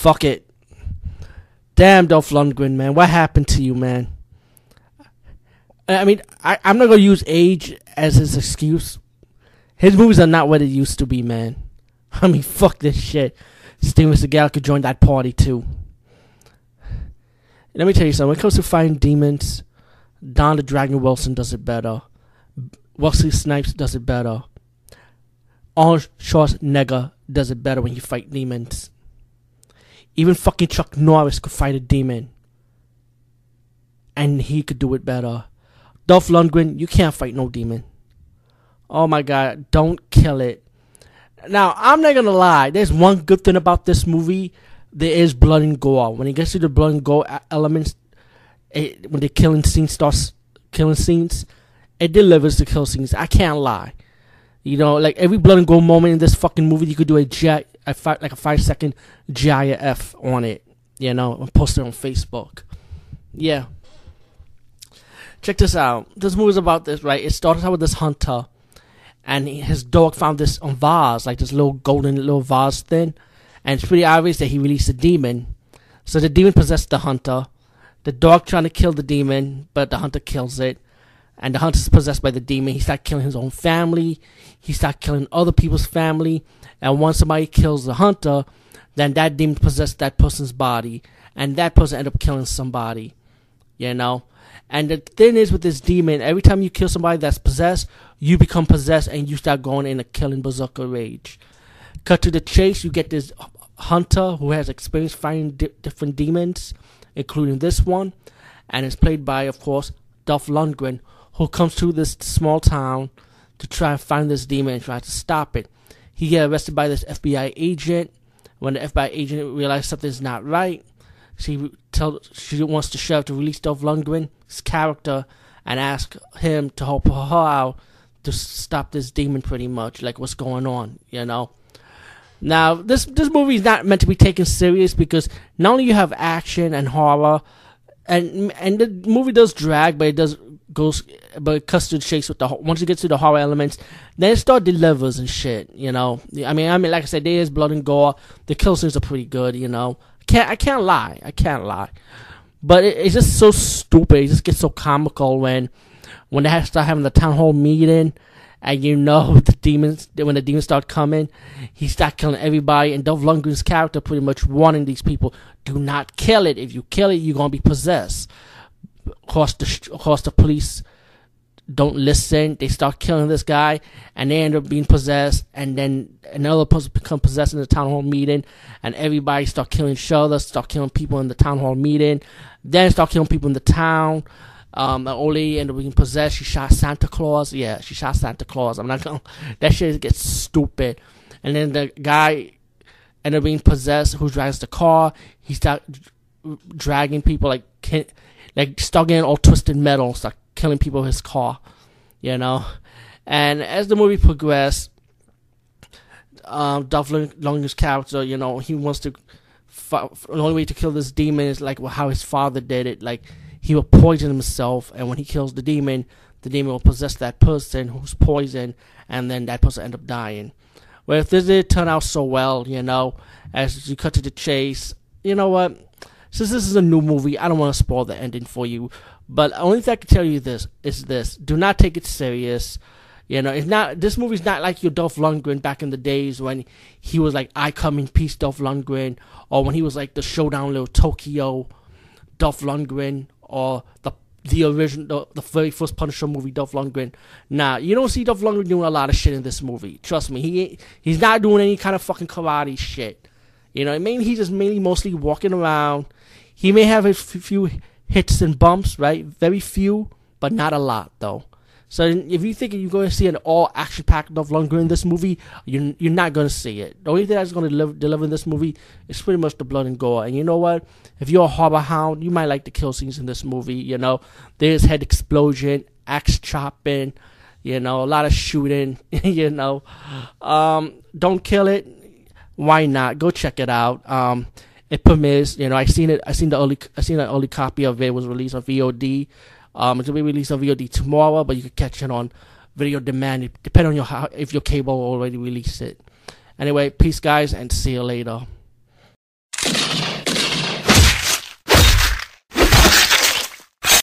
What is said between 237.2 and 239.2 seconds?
like "I come in peace," Dolph Lundgren,